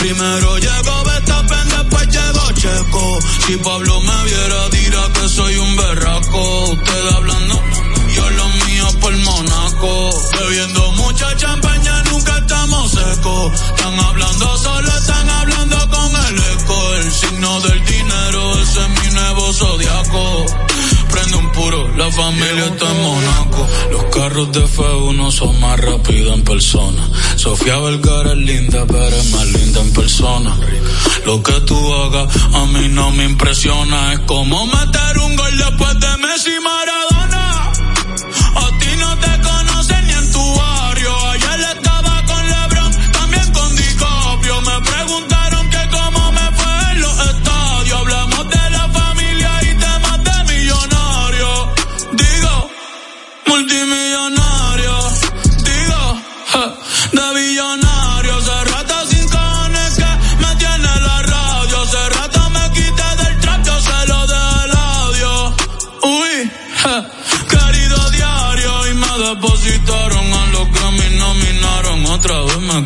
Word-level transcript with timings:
Primero 0.00 0.58
llegó 0.58 1.04
Betapen, 1.04 1.68
después 1.68 2.08
llegó 2.08 2.52
Checo. 2.52 3.18
Si 3.46 3.56
Pablo 3.58 4.00
me 4.00 4.24
viera, 4.24 4.68
dirá 4.70 5.12
que 5.12 5.28
soy 5.28 5.56
un 5.56 5.76
berraco. 5.76 6.64
Usted 6.72 7.06
hablando, 7.14 7.62
yo 8.14 8.30
lo 8.30 8.48
mío 8.48 8.86
por 9.00 9.16
Monaco. 9.18 10.10
Bebiendo 10.40 10.92
mucha 10.92 11.36
champaña, 11.36 12.02
nunca 12.10 12.38
estamos 12.38 12.90
secos. 12.90 13.52
Están 13.52 14.00
hablando 14.00 14.58
solo, 14.58 14.88
están 14.88 15.28
hablando 15.28 15.39
la 22.00 22.10
familia 22.10 22.64
está 22.64 22.90
en 22.90 23.02
Monaco. 23.02 23.68
Los 23.90 24.04
carros 24.06 24.50
de 24.52 24.64
F1 24.64 25.30
son 25.30 25.60
más 25.60 25.78
rápidos 25.78 26.34
en 26.34 26.44
persona. 26.44 27.10
Sofía 27.36 27.78
Vergara 27.78 28.32
es 28.32 28.38
linda, 28.38 28.86
pero 28.86 29.16
es 29.16 29.30
más 29.32 29.46
linda 29.46 29.80
en 29.82 29.92
persona. 29.92 30.56
Lo 31.26 31.42
que 31.42 31.60
tú 31.68 31.76
hagas 31.94 32.34
a 32.54 32.64
mí 32.72 32.88
no 32.88 33.10
me 33.10 33.24
impresiona. 33.24 34.14
Es 34.14 34.20
como 34.20 34.66
meter 34.66 35.18
un 35.18 35.36
gol 35.36 35.58
después 35.58 36.00
de 36.00 36.16
Messi 36.16 36.58
Maradona. 36.62 37.09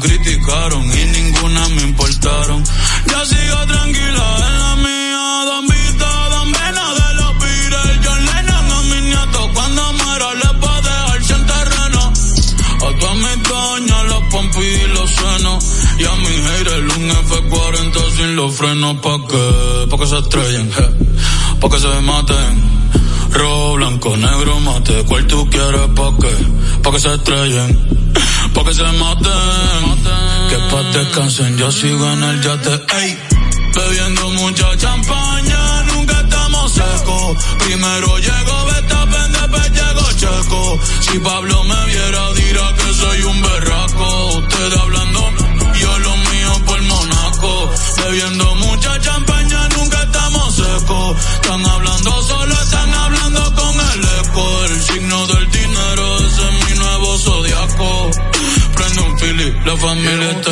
Criticaron 0.05 0.85
y 0.85 1.05
ninguna 1.17 1.69
me 1.71 1.83
importaron. 1.83 2.63
Ya 3.07 3.25
sigo 3.25 3.67
tranquila 3.67 4.27
en 4.49 4.59
la 4.59 4.77
mía. 4.77 5.45
Don 5.47 5.67
Vito, 5.67 6.11
Don 6.31 6.53
Vena 6.53 6.87
de 7.01 7.15
los 7.21 7.33
Beatles. 7.41 7.99
John 8.05 8.25
Lennon 8.27 8.73
a 8.73 8.83
mis 8.83 9.03
nietos. 9.03 9.51
Cuando 9.55 9.93
muera 9.95 10.35
les 10.35 10.61
voy 10.61 10.71
a 10.71 10.81
dejar 10.83 11.25
sin 11.25 11.47
terreno. 11.47 12.13
A 12.85 12.99
todas 12.99 13.17
mis 13.17 13.49
doñas, 13.49 14.05
los 14.11 14.23
pompis 14.31 14.83
y 14.85 14.89
los 14.89 15.11
senos. 15.11 15.65
Y 15.99 16.05
a 16.05 16.15
mi 16.17 16.35
haters 16.49 16.97
un 16.97 17.11
F40 17.11 18.17
sin 18.17 18.37
los 18.37 18.55
frenos. 18.55 18.97
¿Pa' 18.99 19.19
qué? 19.29 19.87
Pa' 19.91 19.99
que 19.99 20.07
se 20.07 20.19
estrellen, 20.19 20.71
je. 20.71 20.87
Pa' 21.61 21.69
que 21.71 21.79
se 21.79 22.01
maten. 22.03 22.75
Rojo, 23.31 23.75
blanco, 23.75 24.17
negro, 24.17 24.61
mate. 24.61 25.05
¿Cuál 25.09 25.27
tú 25.27 25.49
quieres? 25.49 25.89
¿Pa' 25.97 26.13
qué? 26.21 26.35
Pa' 26.83 26.91
que 26.93 27.01
se 27.01 27.15
estrellen. 27.15 28.04
Pa' 28.55 28.65
que 28.65 28.75
se 28.75 28.83
maten. 28.83 29.85
Que 30.49 30.59
pa' 30.71 30.83
descansen, 30.93 31.59
yo 31.59 31.71
sigo 31.71 32.07
en 32.13 32.23
el 32.23 32.41
yate. 32.41 32.75
Ey. 33.01 33.19
Bebiendo 33.75 34.31
mucha 34.31 34.77
champaña, 34.77 35.83
nunca 35.93 36.21
estamos 36.21 36.73
secos. 36.73 37.37
Primero 37.59 38.19
llegó 38.19 38.65
Betapen, 38.67 39.33
después 39.33 39.71
llegó 39.73 40.13
Checo. 40.17 40.79
Si 41.01 41.19
Pablo 41.19 41.65
me 41.65 41.87
viera, 41.87 42.33
dirá 42.35 42.73
que 42.77 42.95
soy 42.95 43.23
un 43.23 43.43
berraco. 43.43 44.27
Usted 44.39 44.73
hablando, 44.81 45.21
yo 45.81 45.99
lo 45.99 46.17
mío 46.17 46.53
por 46.67 46.83
Monaco. 46.83 47.71
Bebiendo 47.97 48.55
mucha 48.55 49.01
champaña, 49.01 49.69
nunca 49.77 50.01
estamos 50.05 50.55
secos. 50.55 51.17
Están 51.35 51.67
hablando 51.67 52.23
solo, 52.23 52.55
están 52.55 52.95
hablando 52.95 53.55
con 53.57 53.75
el 53.93 54.05
eco. 54.21 54.65
El 54.67 54.83
signo 54.83 55.27
del 55.27 55.44
Fili, 59.25 59.55
la 59.65 59.75
familia 59.79 60.31
está 60.33 60.51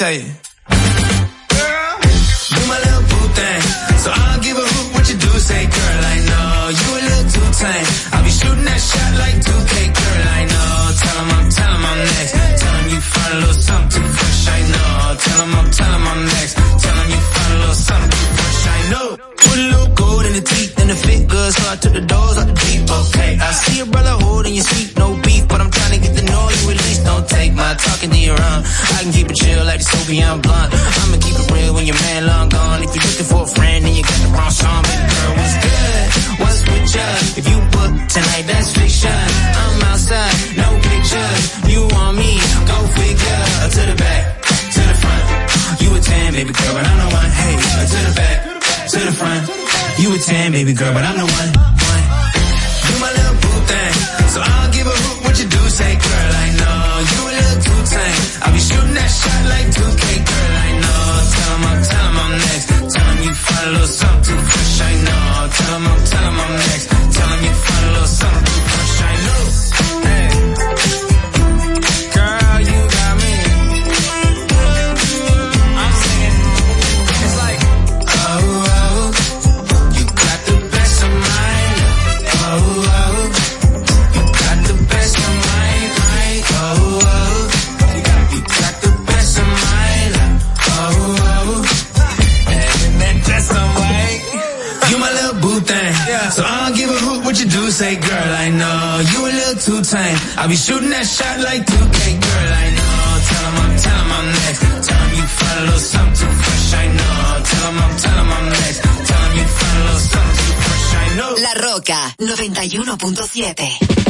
say? 0.00 0.24
Girl, 1.52 1.94
you 2.56 2.62
my 2.72 2.78
little 2.84 3.04
boo 3.10 3.26
thing. 3.36 3.62
So 4.00 4.08
I'll 4.08 4.40
give 4.40 4.56
a 4.56 4.66
hoot 4.72 4.88
what 4.94 5.04
you 5.10 5.16
do 5.26 5.32
say. 5.48 5.62
Girl, 5.76 6.00
I 6.14 6.16
know 6.30 6.48
you 6.80 6.88
a 7.00 7.02
little 7.08 7.28
too 7.34 7.48
tame. 7.60 7.88
I'll 8.12 8.24
be 8.24 8.32
shooting 8.40 8.66
that 8.70 8.80
shot 8.90 9.12
like 9.22 9.36
2K. 9.48 9.74
Girl, 10.00 10.22
I 10.40 10.42
know. 10.52 10.72
Tell 11.04 11.16
him 11.20 11.30
I'm, 11.36 11.46
tell 11.58 11.72
him 11.76 11.84
I'm 11.90 12.00
next. 12.16 12.32
Tell 12.60 12.74
him 12.80 12.86
you 12.94 13.00
find 13.12 13.32
a 13.34 13.38
little 13.44 13.60
something 13.68 13.92
too 13.92 14.08
fresh. 14.16 14.42
I 14.56 14.60
know. 14.72 14.92
Tell 15.26 15.40
him 15.44 15.52
I'm, 15.60 15.68
tell 15.78 15.92
him 15.96 16.04
I'm 16.12 16.20
next. 16.32 16.54
Tell 16.82 16.96
him 17.00 17.08
you 17.14 17.20
find 17.34 17.52
a 17.52 17.58
little 17.60 17.80
something 17.88 18.12
too 18.16 18.30
fresh. 18.40 18.60
I 18.76 18.80
know. 18.92 19.06
Put 19.44 19.56
a 19.60 19.66
little 19.72 19.90
gold 20.00 20.24
in 20.28 20.32
the 20.32 20.44
teeth 20.52 20.72
and 20.80 20.88
the 20.88 20.96
fit 20.96 21.22
good. 21.28 21.50
So 21.52 21.62
I 21.72 21.76
took 21.76 21.92
the 21.92 22.04
doors 22.12 22.36
out 22.40 22.48
the 22.48 22.56
deep. 22.64 22.82
Okay. 22.88 23.32
I 23.36 23.50
see 23.52 23.80
a 23.84 23.86
brother 23.92 24.16
I 28.02 29.04
can 29.04 29.12
keep 29.12 29.28
it 29.28 29.36
chill 29.36 29.64
like 29.66 29.76
the 29.76 29.84
Soviet 29.84 30.40
blunt. 30.40 30.72
I'ma 30.72 31.20
keep 31.20 31.36
it 31.36 31.52
real 31.52 31.74
when 31.74 31.84
your 31.84 32.00
man 32.00 32.24
long 32.24 32.48
gone. 32.48 32.80
If 32.80 32.96
you're 32.96 33.04
looking 33.04 33.28
for 33.28 33.44
a 33.44 33.50
friend 33.52 33.84
and 33.84 33.92
you 33.92 34.00
got 34.00 34.20
the 34.24 34.30
wrong 34.32 34.50
song, 34.50 34.80
baby 34.88 35.04
girl, 35.04 35.32
what's 35.36 35.56
good? 35.60 36.04
What's 36.40 36.60
with 36.64 36.88
you? 36.96 37.10
If 37.36 37.44
you 37.44 37.58
book 37.76 37.92
tonight, 38.08 38.44
that's 38.48 38.72
fiction. 38.72 39.12
I'm 39.12 39.84
outside, 39.84 40.32
no 40.56 40.68
pictures. 40.80 41.44
You 41.68 41.80
on 41.92 42.16
me? 42.16 42.40
Go 42.64 42.78
figure. 42.96 43.42
To 43.68 43.82
the 43.92 43.96
back, 44.00 44.22
to 44.48 44.80
the 44.80 44.96
front. 44.96 45.24
You 45.84 45.88
a 45.92 46.00
baby 46.32 46.52
girl, 46.56 46.72
but 46.72 46.84
I'm 46.88 46.98
the 47.04 47.08
one. 47.20 47.30
Hey, 47.36 47.54
to 47.84 47.98
the 48.00 48.14
back, 48.16 48.38
to 48.96 48.98
the 49.04 49.12
front. 49.12 49.42
You 50.00 50.08
a 50.14 50.18
10, 50.18 50.52
baby 50.52 50.72
girl, 50.72 50.92
but 50.96 51.04
I'm 51.04 51.16
the 51.20 51.28
one. 51.28 51.79
I'll 100.40 100.48
be 100.48 100.56
shooting 100.56 100.88
that 100.88 101.04
shot 101.04 101.38
like 101.40 101.60
2K, 101.66 102.16
girl, 102.16 102.52
I 102.64 102.66
know. 102.72 103.20
Tell 103.28 103.44
them 103.44 103.60
I'm, 103.60 103.76
tell 103.76 103.92
them 103.92 104.08
I'm 104.08 104.26
next. 104.40 104.60
Tell 104.88 104.96
them 104.96 105.12
you 105.20 105.26
find 105.36 105.58
a 105.60 105.64
little 105.68 105.84
something 105.84 106.32
fresh, 106.40 106.72
I 106.80 106.86
know. 106.96 107.44
Tell 107.44 107.60
them 107.68 107.76
I'm, 107.84 107.92
tell 108.00 108.16
them 108.16 108.30
I'm 108.32 108.46
next. 108.48 108.80
Tell 108.80 109.20
them 109.20 109.36
you 109.36 109.44
find 109.44 109.76
a 109.76 109.84
little 109.84 110.00
something 110.00 110.56
fresh, 110.64 110.88
I 110.96 111.06
know. 111.20 111.30
La 111.44 111.52
Roca, 111.60 112.00
91.7. 112.24 114.09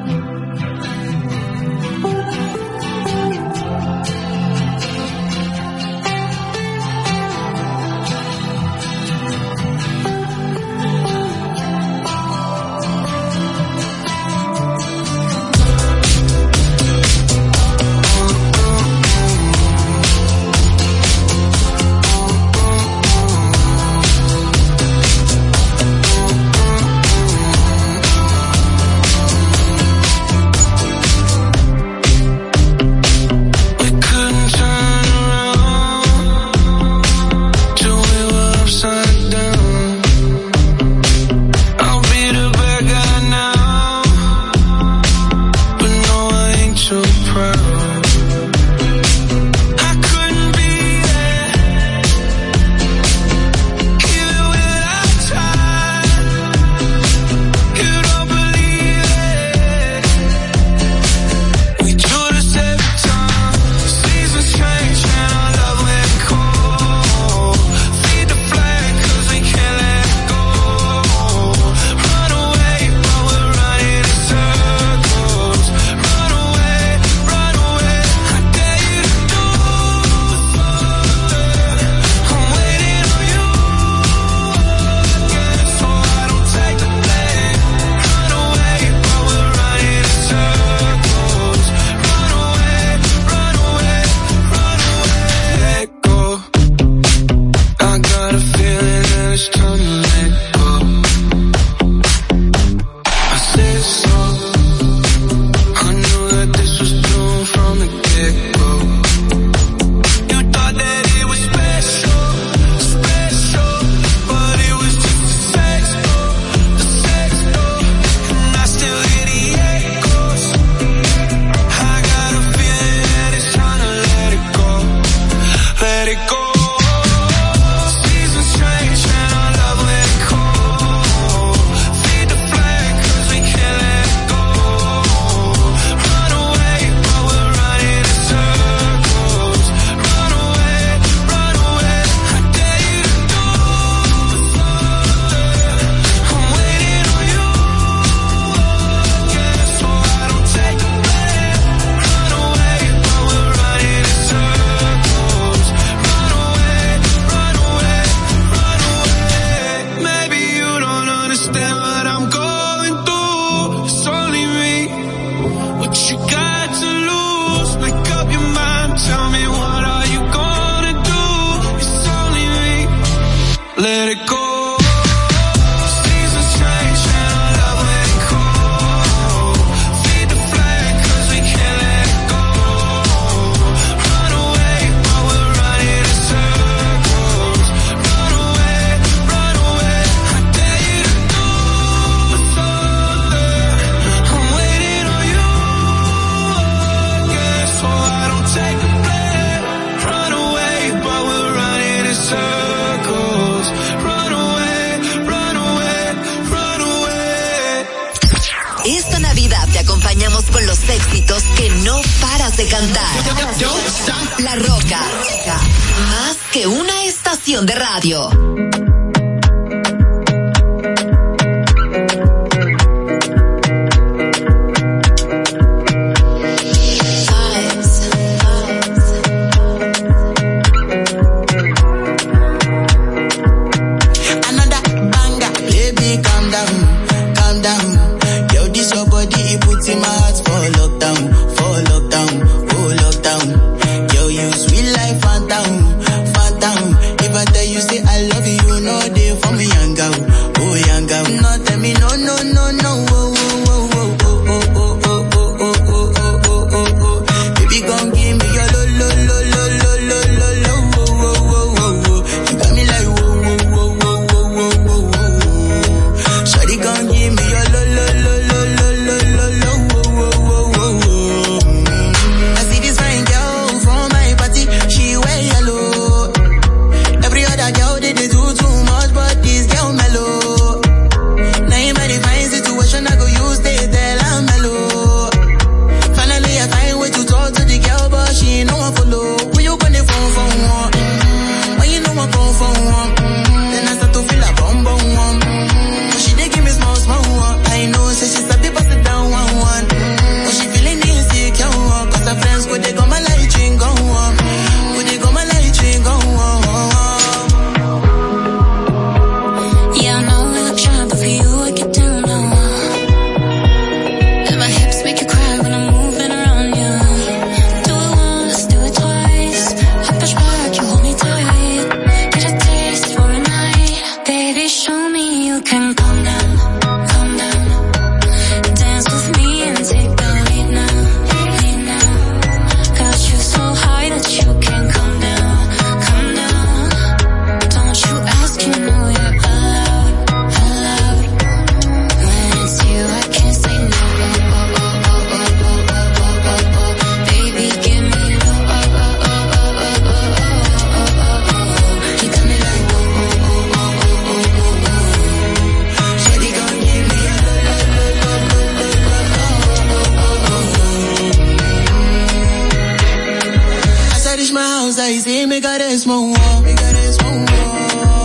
solo 240.61 240.89
tan 240.99 241.30
Finish 364.41 364.53
my 364.53 364.63
house, 364.63 364.97
I 364.97 365.19
say, 365.19 365.45
make 365.45 365.63
a 365.63 365.77
a. 365.77 368.20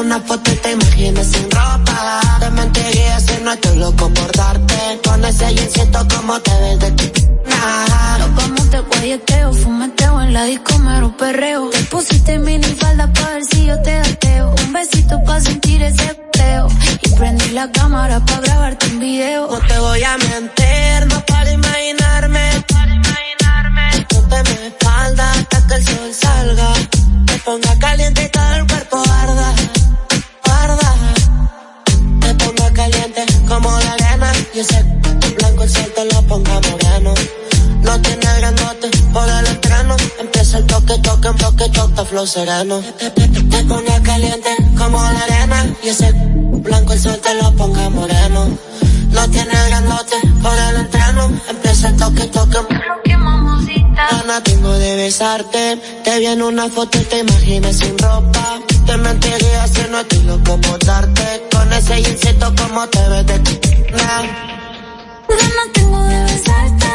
una 0.00 0.20
foto 0.20 0.52
y 0.52 0.56
te 0.56 0.72
imaginas 0.72 1.26
sin 1.26 1.50
ropa. 1.50 2.20
Te 2.40 2.50
mentiría 2.50 3.20
si 3.20 3.42
no 3.42 3.52
estoy 3.52 3.76
loco 3.78 4.10
por 4.10 4.32
darte. 4.32 5.00
Con 5.04 5.24
ese 5.24 5.54
jean 5.54 5.70
siento 5.70 6.06
como 6.14 6.40
te 6.40 6.50
ves 6.60 6.78
de 6.80 6.90
ti. 6.92 7.26
Nah. 7.46 8.18
Nos 8.18 8.34
vamos 8.34 8.70
de 8.70 8.80
guayeteo, 8.80 9.52
fumeteo 9.52 10.22
en 10.22 10.32
la 10.34 10.44
disco 10.44 10.78
mero 10.78 11.16
perreo. 11.16 11.70
Te 11.70 11.82
pusiste 11.84 12.38
mini 12.38 12.66
falda 12.80 13.12
pa' 13.12 13.30
ver 13.30 13.44
si 13.44 13.66
yo 13.66 13.80
te 13.82 13.94
dateo. 13.94 14.54
Un 14.64 14.72
besito 14.72 15.22
pa' 15.24 15.40
sentir 15.40 15.82
ese 15.82 16.14
teo. 16.32 16.68
Y 17.02 17.08
prendí 17.10 17.50
la 17.50 17.70
cámara 17.72 18.20
pa' 18.20 18.40
grabarte 18.40 18.86
un 18.86 19.00
video. 19.00 19.48
No 19.50 19.58
te 19.60 19.78
voy 19.78 20.02
a 20.02 20.16
mentir, 20.18 21.06
no 21.08 21.20
para 21.26 21.50
imaginarme. 21.50 22.64
Para 22.68 22.92
imaginarme. 22.94 24.06
Ponte 24.08 24.36
mi 24.42 24.66
espalda 24.66 25.30
hasta 25.32 25.66
que 25.66 25.74
el 25.74 25.84
sol 25.84 26.10
salga. 26.12 26.72
Te 27.26 27.38
ponga 27.38 27.78
caliente 27.78 28.24
y 28.24 28.28
set, 34.66 35.36
blanco 35.36 35.62
el 35.62 35.70
sol 35.70 35.92
te 35.94 36.04
lo 36.04 36.22
ponga 36.22 36.60
moreno. 36.60 37.14
No 37.82 38.00
tiene 38.00 38.26
el 38.26 38.40
grandote 38.40 38.90
por 39.12 39.28
el 39.28 39.46
estreno. 39.46 39.96
Empieza 40.20 40.58
el 40.58 40.66
toque, 40.66 40.98
toque, 40.98 41.28
un 41.28 41.36
toque, 41.36 41.68
toque, 41.68 42.04
flow 42.04 42.26
sereno. 42.26 42.80
Te, 42.98 43.10
te, 43.10 43.62
pone 43.64 44.02
caliente 44.02 44.50
como 44.76 44.98
la 45.00 45.20
arena. 45.20 45.66
Y 45.82 45.88
ese 45.88 46.12
blanco 46.12 46.92
el 46.92 47.00
sol 47.00 47.18
te 47.22 47.34
lo 47.34 47.52
ponga 47.54 47.88
moreno. 47.90 48.48
No 49.10 49.30
tiene 49.30 49.52
el 49.52 49.68
grandote 49.68 50.16
por 50.42 50.58
el 50.58 50.76
estreno. 50.82 51.30
Empieza 51.48 51.88
el 51.88 51.96
toque, 51.96 52.24
toque, 52.26 52.58
Gana 53.96 54.42
tengo 54.42 54.72
de 54.74 54.94
besarte, 54.96 55.80
te 56.04 56.18
vi 56.18 56.26
en 56.26 56.42
una 56.42 56.68
foto 56.68 56.98
y 56.98 57.04
te 57.04 57.20
imaginé 57.20 57.72
sin 57.72 57.96
ropa. 57.96 58.60
Te 58.84 58.94
mentiré 58.98 59.38
si 59.72 59.90
no 59.90 60.00
estoy 60.00 60.22
loco 60.24 60.60
por 60.60 60.78
darte, 60.84 61.42
con 61.50 61.72
ese 61.72 62.00
insecto 62.00 62.54
como 62.56 62.86
te 62.88 63.08
ves 63.08 63.26
de 63.26 63.38
nah. 63.96 64.22
Ganas 65.28 65.68
tengo 65.72 65.98
de 66.02 66.22
besarte, 66.24 66.86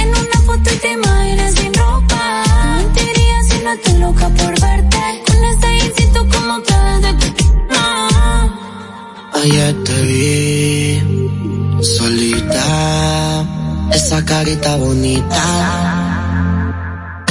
en 0.00 0.08
una 0.08 0.40
foto 0.44 0.70
y 0.74 0.76
te 0.78 0.92
imaginé 0.92 1.52
sin 1.52 1.74
ropa. 1.74 2.42
Te 2.44 3.02
mentiría 3.02 3.42
si 3.48 3.58
no 3.62 3.72
estoy 3.72 3.98
loca 3.98 4.28
por 4.28 4.60
verte, 4.60 5.22
con 5.26 5.44
ese 5.44 5.86
insecto 5.86 6.26
como 6.28 6.60
te 6.62 6.74
ves 6.74 7.02
de 7.02 7.16
nah. 7.70 8.48
Ayer 9.44 9.84
te 9.84 10.02
vi, 10.02 11.82
solita, 11.82 13.46
esa 13.92 14.24
carita 14.24 14.76
bonita 14.76 16.11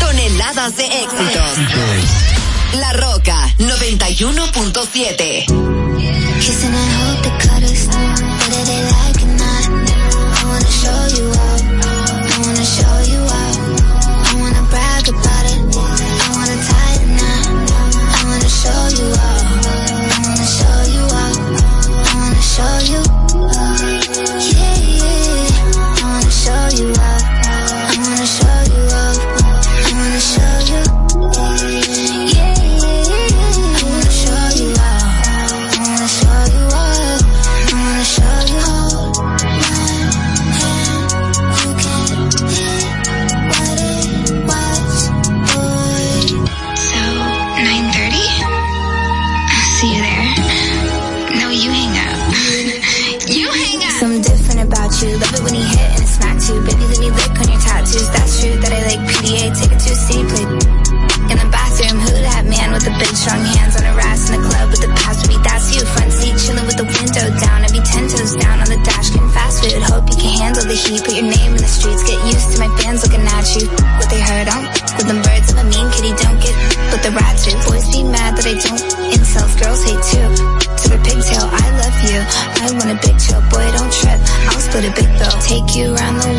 toneladas 0.00 0.76
de 0.76 0.84
éxitos. 0.84 1.58
La 2.78 2.92
Roca 2.92 3.36
91.7. 3.58 5.46
I 82.60 82.70
want 82.72 82.90
a 82.90 82.98
big 83.06 83.18
chill, 83.18 83.40
boy, 83.52 83.64
don't 83.72 83.92
trip. 83.92 84.20
I'll 84.50 84.60
split 84.60 84.84
a 84.84 84.92
big 84.94 85.10
bill, 85.18 85.36
take 85.40 85.76
you 85.76 85.94
around 85.94 86.20
the 86.20 86.33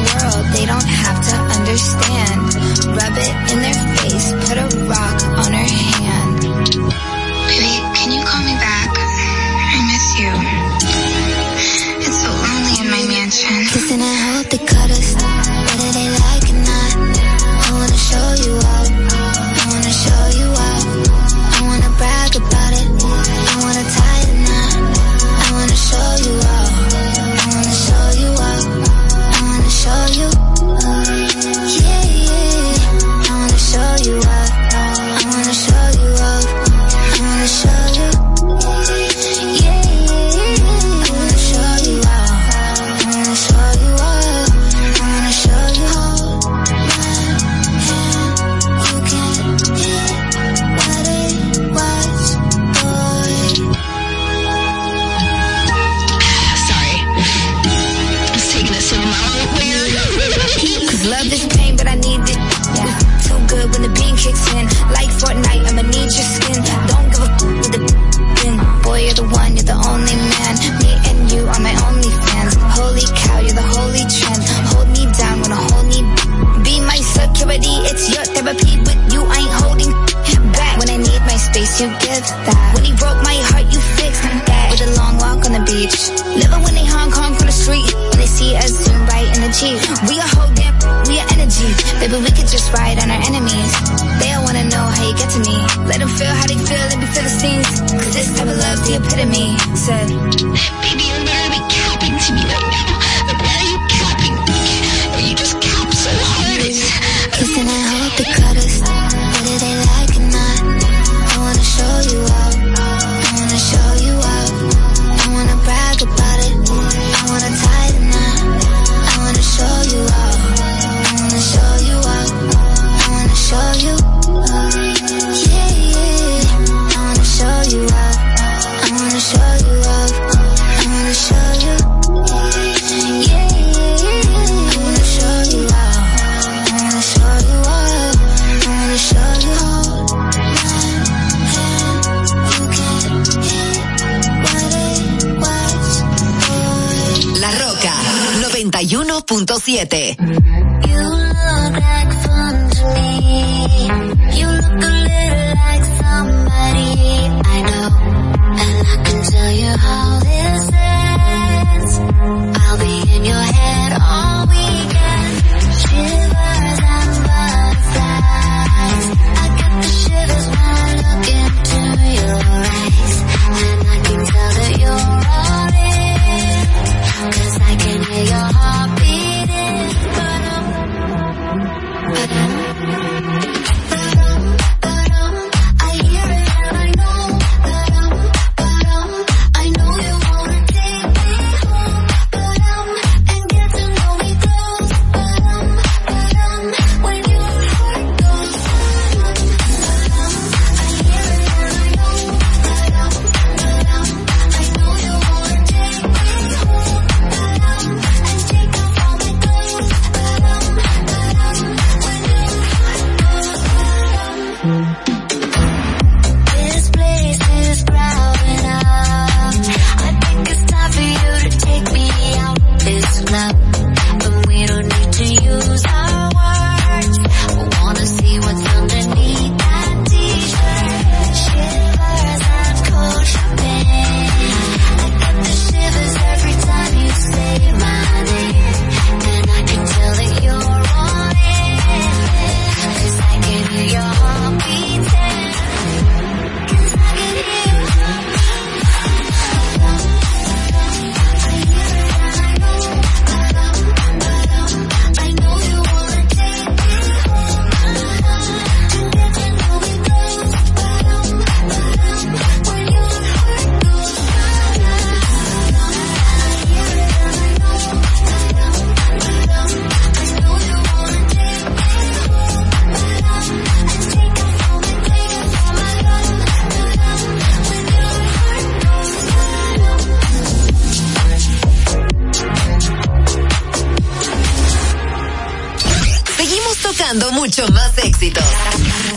Tocando 287.16 287.32
mucho 287.40 287.66
más 287.70 287.98
éxitos. 288.00 288.44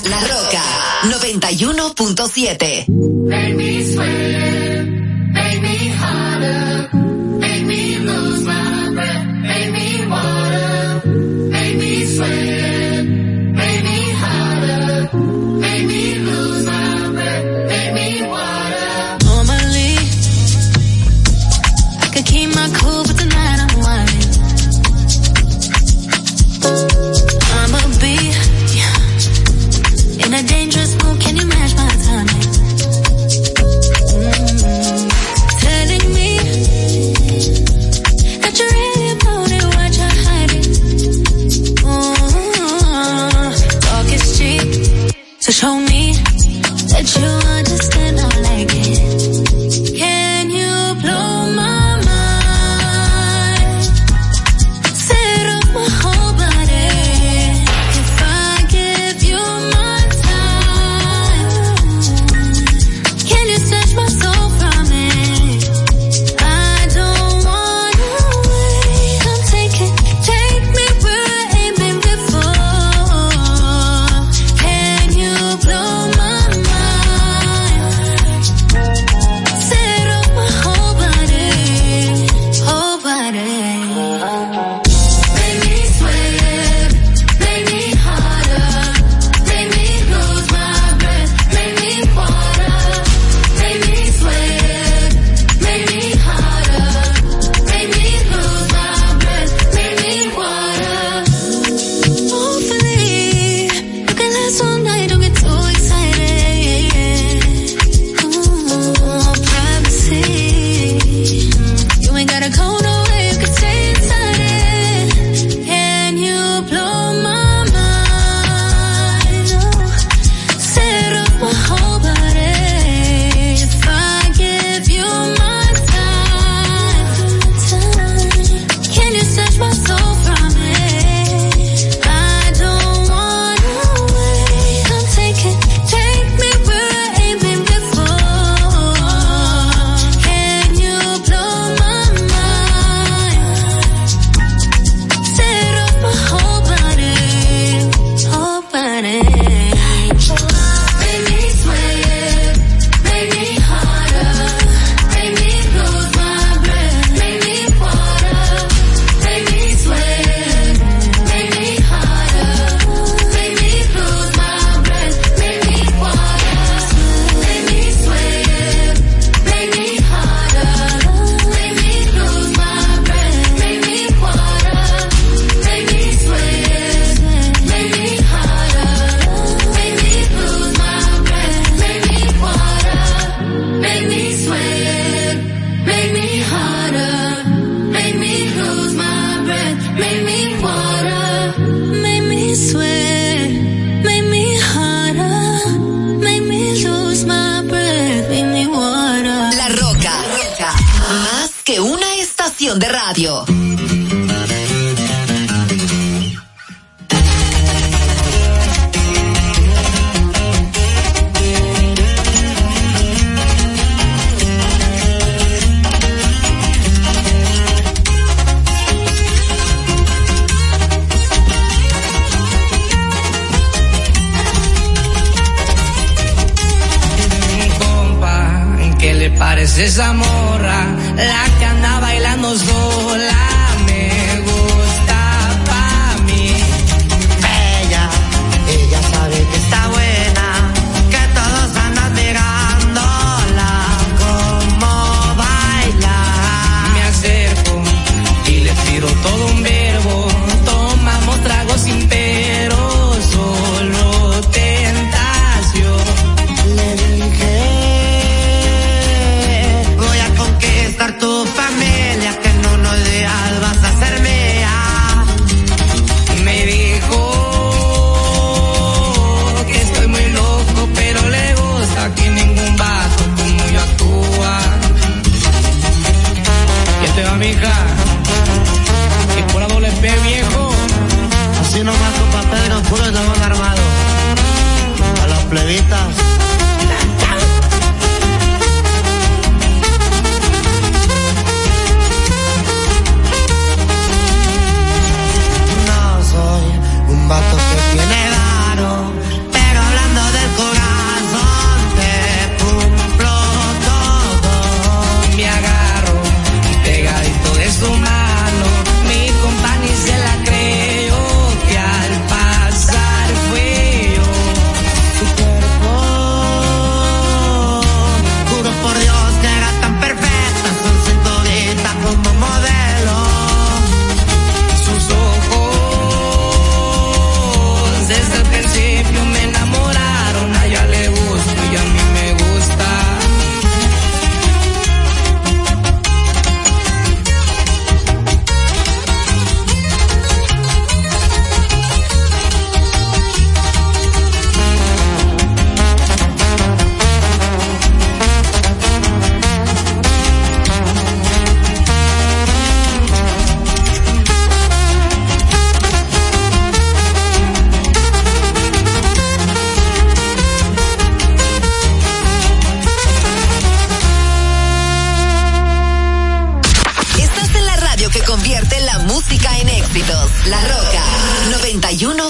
La 0.05 0.20
Roca 0.20 0.62
91.7. 1.05 2.86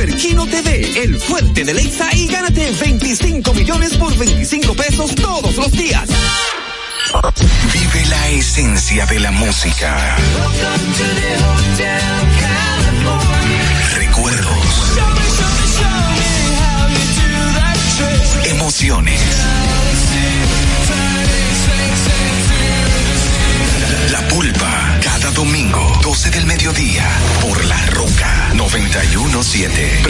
Juega 0.00 0.12
Superquino 0.12 0.46
TV, 0.46 1.02
el 1.02 1.20
fuerte 1.20 1.62
de 1.62 1.74
Lexa 1.74 2.08
y 2.14 2.26
gánate 2.26 2.70
25 2.70 3.52
millones 3.52 3.98
por 3.98 4.16
25 4.16 4.74
pesos 4.74 5.14
todos 5.14 5.56
los 5.56 5.70
días. 5.72 6.08
Vive 7.72 8.06
la 8.08 8.28
esencia 8.28 9.04
de 9.04 9.20
la 9.20 9.30
música. 9.30 10.16
Recuerdos. 13.94 14.96
Emociones. 18.44 19.20
917. 29.52 30.09